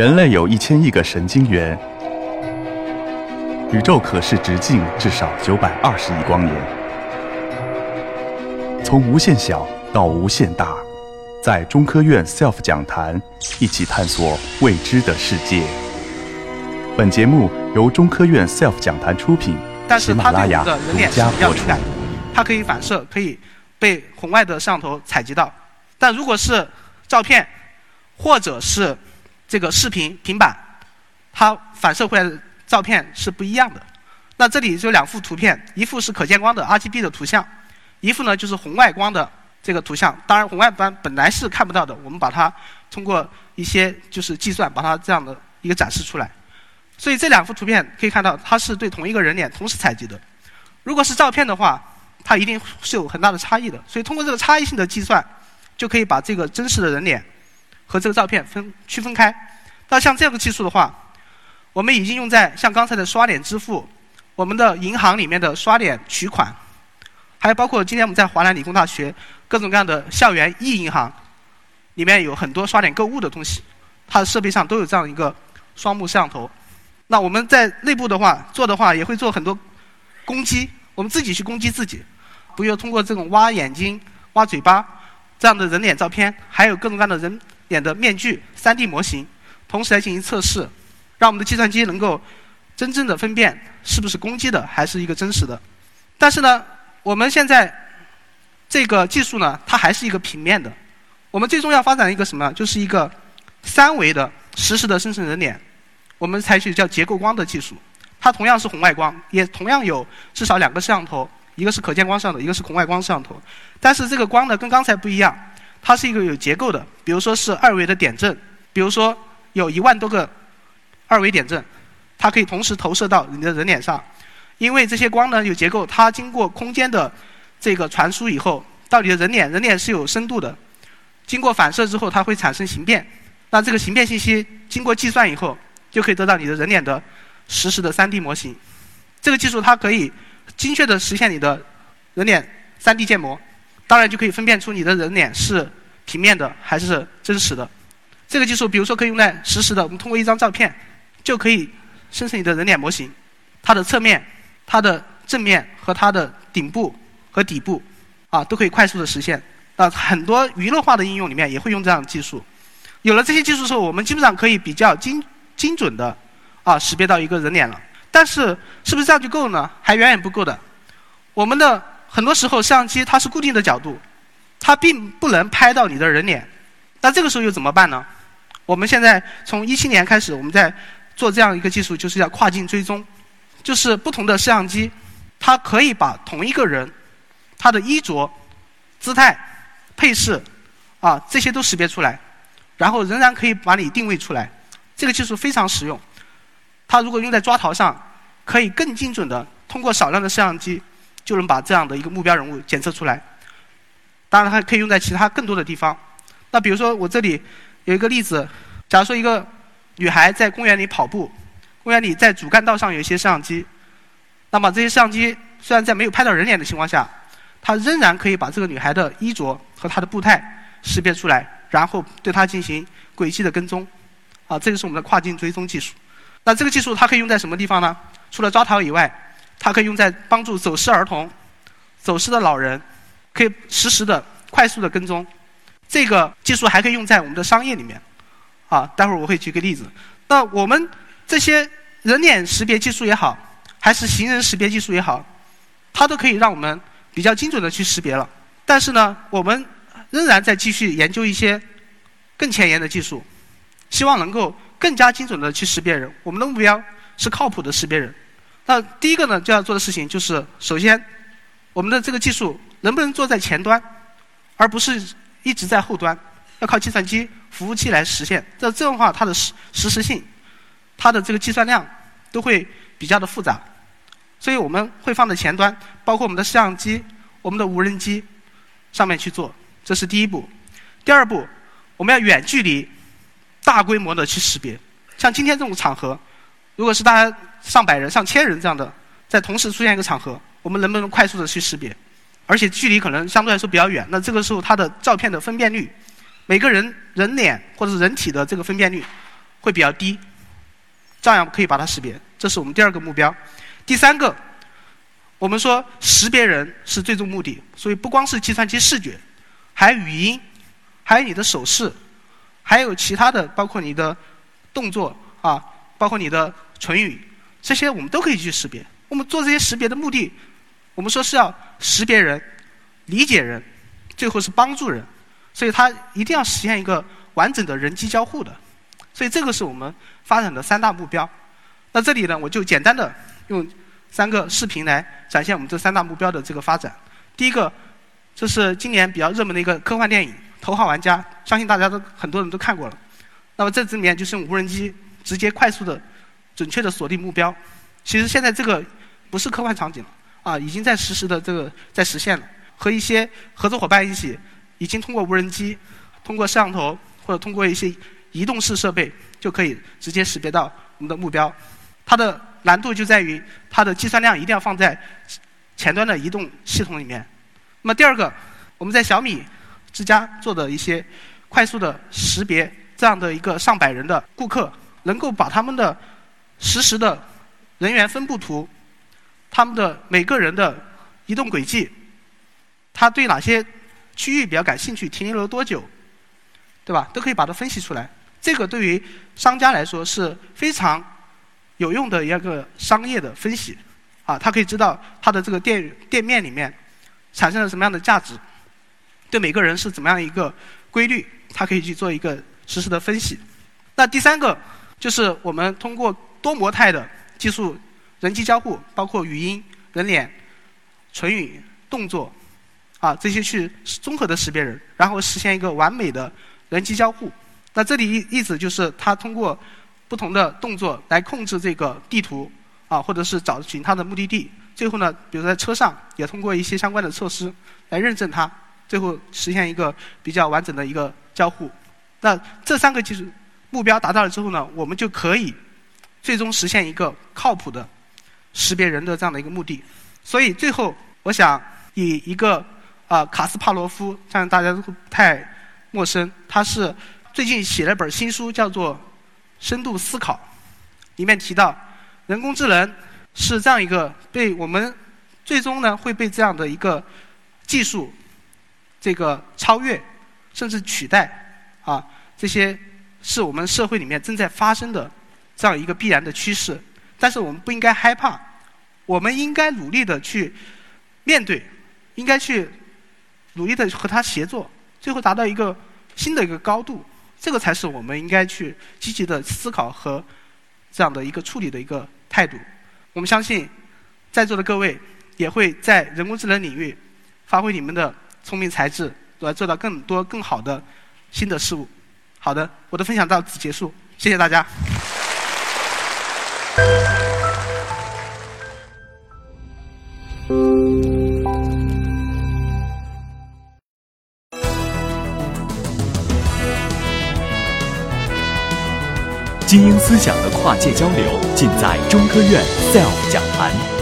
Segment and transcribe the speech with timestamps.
[0.00, 1.78] 人类有一千亿个神经元，
[3.70, 6.56] 宇宙可视直径至少九百二十亿光年。
[8.82, 10.74] 从无限小到无限大，
[11.44, 13.20] 在中科院 SELF 讲坛
[13.58, 15.62] 一起探索未知的世界。
[16.96, 21.60] 本节目由中科院 SELF 讲坛出品，喜但是它马拉雅对我们的人独脸是家播出。
[21.60, 21.84] 比较敏感的，
[22.32, 23.38] 它可以反射，可以
[23.78, 25.52] 被红外的摄像头采集到。
[25.98, 26.66] 但如果是
[27.06, 27.46] 照片
[28.16, 28.96] 或者是
[29.50, 30.56] 这个视频平板，
[31.32, 33.82] 它反射回来的照片是不一样的。
[34.36, 37.44] 那这里就两幅图片，一幅是可见光的 RGB 的图像，
[37.98, 39.28] 一幅呢就是红外光的
[39.60, 40.16] 这个图像。
[40.24, 42.52] 当然，红外光本来是看不到的，我们把它
[42.92, 46.30] 通过一些就是计算，把它这样的一个展示出来。
[46.96, 50.20] 所以这两幅图片可以看到，它是对同一个人脸同时采集的。
[50.84, 51.82] 如果是照片的话，
[52.22, 53.82] 它一定是有很大的差异的。
[53.84, 55.24] 所以通过这个差异性的计算，
[55.76, 57.20] 就可以把这个真实的人脸
[57.90, 59.34] 和这个照片分区分开。
[59.88, 60.94] 那像这个技术的话，
[61.72, 63.88] 我们已经用在像刚才的刷脸支付，
[64.36, 66.54] 我们的银行里面的刷脸取款，
[67.40, 69.12] 还有包括今天我们在华南理工大学
[69.48, 71.12] 各种各样的校园 e 银行，
[71.94, 73.64] 里面有很多刷脸购物的东西，
[74.06, 75.34] 它的设备上都有这样一个
[75.74, 76.48] 双目摄像头。
[77.08, 79.58] 那我们在内部的话做的话，也会做很多
[80.24, 82.00] 攻击，我们自己去攻击自己，
[82.56, 84.00] 比如通过这种挖眼睛、
[84.34, 84.86] 挖嘴巴
[85.36, 87.40] 这样的人脸照片，还有各种各样的人
[87.70, 89.26] 脸的面具、3D 模型，
[89.66, 90.68] 同时来进行测试，
[91.18, 92.20] 让我们的计算机能够
[92.76, 95.60] 真正的分辨是不是攻击的，还是一个真实的。
[96.18, 96.64] 但是呢，
[97.02, 97.72] 我们现在
[98.68, 100.70] 这个技术呢，它还是一个平面的。
[101.30, 102.52] 我们最终要发展一个什么？
[102.54, 103.08] 就是一个
[103.62, 105.58] 三维的实时的生成人脸。
[106.18, 107.76] 我们采取叫结构光的技术，
[108.20, 113.40] 它同样是红外光，也同样有至少两个摄像头，一个是可见光摄像头，一个是红外光摄像头。
[113.78, 115.34] 但是这个光呢，跟刚才不一样，
[115.82, 118.36] 它是一个有结构的，比如说是二维的点阵，
[118.72, 119.16] 比如说
[119.54, 120.28] 有一万多个
[121.06, 121.64] 二维点阵，
[122.18, 124.02] 它可以同时投射到你的人脸上。
[124.58, 127.10] 因为这些光呢有结构，它经过空间的
[127.58, 130.54] 这个传输以后，到你的人脸，人脸是有深度的，
[131.26, 133.06] 经过反射之后，它会产生形变。
[133.48, 135.56] 那这个形变信息经过计算以后，
[135.90, 137.02] 就可以得到你的人脸的
[137.48, 138.54] 实时的 3D 模型。
[139.22, 140.12] 这个技术它可以
[140.56, 141.60] 精确的实现你的
[142.12, 142.46] 人脸
[142.82, 143.40] 3D 建模，
[143.90, 145.68] 当然就可以分辨出你的人脸是
[146.04, 147.68] 平面的还是真实的。
[148.28, 150.72] 这个技术比如说可以用在实时的，我们通过一张照片
[151.24, 151.68] 就可以
[152.12, 153.12] 生成你的人脸模型，
[153.60, 154.24] 它的侧面、
[154.64, 156.94] 它的正面和它的顶部
[157.32, 157.82] 和底部
[158.28, 159.42] 啊都可以快速的实现。
[159.74, 162.40] 那很多娱乐化的应用里面也会用这样的技术。
[163.02, 165.20] 有了这些技术之后，我们基本上可以比较精
[165.56, 166.16] 精准的
[166.62, 167.80] 啊识别到一个人脸了。
[168.12, 169.68] 但是是不是这样就够呢？
[169.82, 170.56] 还远远不够的。
[171.34, 173.96] 我们的很多时候摄像机它是固定的角度，
[174.58, 176.46] 它并不能拍到你的人脸。
[177.00, 178.04] 那这个时候又怎么办呢？
[178.66, 180.74] 我们现在从一七年开始，我们在
[181.14, 183.04] 做这样一个技术，就是叫跨境追踪，
[183.62, 184.90] 就是不同的摄像机，
[185.38, 186.92] 它可以把同一个人
[187.56, 188.28] 他的衣着、
[188.98, 189.38] 姿态、
[189.96, 190.42] 配饰
[190.98, 192.18] 啊这些都识别出来。
[192.76, 194.50] 然后仍然可以把你定位出来，
[194.96, 196.00] 这个技术非常实用。
[196.88, 197.94] 它如果用在抓逃上，
[198.44, 200.82] 可以更精准的通过少量的摄像机
[201.24, 203.22] 就能把这样的一个目标人物检测出来。
[204.28, 205.96] 当然，它可以用在其他更多的地方。
[206.50, 207.40] 那比如说，我这里
[207.84, 208.48] 有一个例子，
[208.88, 209.46] 假如说一个
[209.96, 211.30] 女孩在公园里跑步，
[211.82, 213.64] 公园里在主干道上有一些摄像机，
[214.50, 217.08] 那么这些摄像机虽然在没有拍到人脸的情况下，
[217.60, 220.42] 它仍然可以把这个女孩的衣着和她的步态
[220.82, 221.46] 识别出来。
[221.70, 223.86] 然后对它进行轨迹的跟踪，
[224.48, 225.94] 啊，这个是我们的跨境追踪技术。
[226.42, 227.96] 那这个技术它可以用在什么地方呢？
[228.32, 229.29] 除了抓逃以外，
[229.60, 231.30] 它可以用在帮助走失儿童、
[232.02, 232.80] 走失的老人，
[233.34, 235.24] 可以实时的、快速的跟踪。
[235.86, 238.00] 这个技术还可以用在我们的商业里面，
[238.70, 239.84] 啊，待会儿我会举个例子。
[240.28, 240.88] 那我们
[241.26, 241.68] 这些
[242.02, 243.36] 人脸识别技术也好，
[243.78, 245.22] 还是行人识别技术也好，
[245.92, 246.80] 它都可以让我们
[247.12, 248.26] 比较精准的去识别了。
[248.64, 249.66] 但是呢，我们
[250.08, 251.60] 仍然在继续研究一些
[252.38, 253.22] 更前沿的技术，
[253.90, 256.10] 希望能够更加精准的去识别人。
[256.22, 256.82] 我们的目标
[257.18, 258.14] 是靠谱的识别人。
[258.66, 261.02] 那第一个呢，就要做的事情就是，首先，
[261.72, 263.82] 我们的这个技术能不能做在前端，
[264.56, 265.02] 而不是
[265.42, 266.16] 一直在后端，
[266.60, 268.44] 要靠计算机服务器来实现。
[268.58, 270.22] 这这样的话，它的实实时性，
[270.96, 271.84] 它的这个计算量
[272.30, 272.66] 都会
[272.96, 273.60] 比较的复杂。
[274.38, 277.04] 所以我们会放在前端，包括我们的摄像机、
[277.42, 278.24] 我们的无人机
[278.92, 279.52] 上面去做。
[279.84, 280.48] 这是第一步，
[281.04, 281.46] 第二步，
[281.96, 282.88] 我们要远距离、
[283.64, 284.78] 大规模的去识别。
[285.18, 286.18] 像今天这种场合，
[286.80, 288.90] 如果是大家上百人、上千人这样的
[289.28, 291.94] 在同时出现一个场合，我们能不能快速的去识别？
[292.46, 295.92] 而且距离可能相对来说比较远，那这个时候它的照片的分辨率，
[296.46, 299.04] 每个人人脸或者是人体的这个分辨率，
[299.60, 300.18] 会比较低，
[301.20, 302.18] 照样可以把它识别。
[302.38, 303.34] 这是我们第二个目标。
[303.84, 304.34] 第三个，
[305.38, 309.20] 我们说识别人是最终目的，所以不光是计算机视觉，
[309.74, 310.40] 还有语音，
[311.04, 311.92] 还有你的手势，
[312.62, 314.16] 还有其他的，包括你的
[314.72, 315.62] 动作啊，
[315.98, 317.20] 包括你的唇语，
[317.62, 318.84] 这些我们都可以去识别。
[319.08, 320.32] 我们做这些识别的目的，
[320.94, 322.42] 我们说是要识别人、
[323.06, 323.62] 理解人，
[324.16, 325.04] 最后是帮助人，
[325.52, 327.04] 所以它一定要实现一个
[327.34, 328.56] 完整的人机交互的。
[329.12, 329.94] 所以这个是我们
[330.24, 331.28] 发展的三大目标。
[331.92, 333.12] 那这里呢，我就简单的
[333.48, 333.68] 用
[334.10, 336.94] 三个视频来展现我们这三大目标的这个发展。
[337.36, 337.70] 第一个，
[338.34, 340.30] 这是今年比较热门的一个科幻电影
[340.60, 342.98] 《头号玩家》，相信大家都很多人都看过了。
[343.56, 344.94] 那么这里面就是用无人机
[345.24, 346.00] 直接快速的、
[346.60, 347.54] 准确的锁定目标。
[348.04, 348.84] 其实现在这个
[349.30, 350.10] 不是科幻场景了，
[350.42, 352.46] 啊，已经在实时的这个在实现了。
[352.76, 354.38] 和一些合作伙伴一起，
[354.76, 355.78] 已经通过无人机、
[356.22, 357.90] 通过摄像头或者通过一些
[358.32, 359.10] 移动式设备，
[359.40, 361.50] 就可以直接识别到我们的目标。
[362.04, 364.98] 它的难度就在于它的计算量一定要放在
[365.78, 367.26] 前端的移动系统里面。
[367.80, 368.30] 那么第二个，
[368.76, 369.42] 我们在小米
[369.94, 371.02] 之家做的一些
[371.48, 374.70] 快速的识别，这样的一个上百人的顾客，
[375.04, 375.96] 能够把他们的
[376.60, 377.20] 实时的
[377.78, 378.68] 人员分布图、
[379.50, 380.80] 他们的每个人的
[381.26, 381.90] 移动轨迹，
[382.92, 383.64] 他对哪些
[384.14, 385.82] 区域比较感兴趣，停留了多久，
[386.84, 387.10] 对吧？
[387.12, 388.08] 都可以把它分析出来。
[388.40, 389.02] 这个对于
[389.34, 391.04] 商家来说是非常。
[391.80, 393.74] 有用的一个商业的分析，
[394.26, 396.70] 啊，他可以知道他的这个店店面里面
[397.32, 398.38] 产生了什么样的价值，
[399.30, 400.54] 对每个人是怎么样一个
[400.90, 403.40] 规律，他可以去做一个实时的分析。
[403.94, 404.54] 那第三个
[404.98, 407.08] 就是我们通过多模态的
[407.38, 407.76] 技术，
[408.20, 410.30] 人机交互，包括语音、人脸、
[411.12, 412.32] 唇语、动作，
[412.98, 416.32] 啊，这些去综合的识别人，然后实现一个完美的
[416.68, 417.30] 人机交互。
[417.74, 419.58] 那这里意意思就是他通过。
[420.10, 422.50] 不同的动作来控制这个地图
[422.88, 424.50] 啊，或者是找寻它的目的地。
[424.74, 427.54] 最后呢，比如在车上也通过一些相关的措施
[427.90, 428.50] 来认证它，
[428.88, 431.70] 最后实现一个比较完整的一个交互。
[432.22, 433.24] 那这三个技术
[433.70, 435.54] 目标达到了之后呢，我们就可以
[436.22, 437.88] 最终实现一个靠谱的
[438.52, 439.82] 识别人的这样的一个目的。
[440.22, 441.60] 所以最后，我想
[441.94, 442.64] 以一个
[443.08, 445.54] 啊卡斯帕罗夫，相信大家都不太
[445.90, 446.94] 陌生，他是
[447.32, 448.98] 最近写了本新书，叫做。
[449.62, 450.40] 深度思考
[451.16, 451.76] 里面提到，
[452.28, 452.94] 人工智能
[453.34, 454.94] 是这样一个被我们
[455.44, 457.04] 最终呢会被这样的一个
[457.66, 458.10] 技术
[458.98, 460.02] 这个超越
[460.54, 461.30] 甚至取代
[461.84, 462.02] 啊，
[462.38, 462.78] 这些
[463.20, 465.10] 是我们社会里面正在发生的
[465.60, 466.80] 这样一个必然的趋势。
[467.18, 468.40] 但是我们不应该害怕，
[469.04, 470.54] 我们应该努力的去
[471.24, 471.62] 面对，
[472.14, 472.66] 应该去
[473.52, 474.70] 努力的和它协作，
[475.02, 475.76] 最后达到一个
[476.16, 477.04] 新的一个高度。
[477.38, 480.24] 这个才是我们应该去积极的思考和
[480.90, 482.56] 这样的一个处理的一个态度。
[483.12, 483.68] 我们相信，
[484.32, 484.98] 在座的各位
[485.36, 486.96] 也会在人工智能领域
[487.46, 490.82] 发挥你们的聪明才智，来做到更多更好的
[491.30, 491.86] 新的事物。
[492.38, 494.66] 好的，我的分享到此结束，谢谢大家。
[509.70, 512.60] 精英思想的跨界交流，尽在中科院
[512.92, 513.99] SELF 讲坛。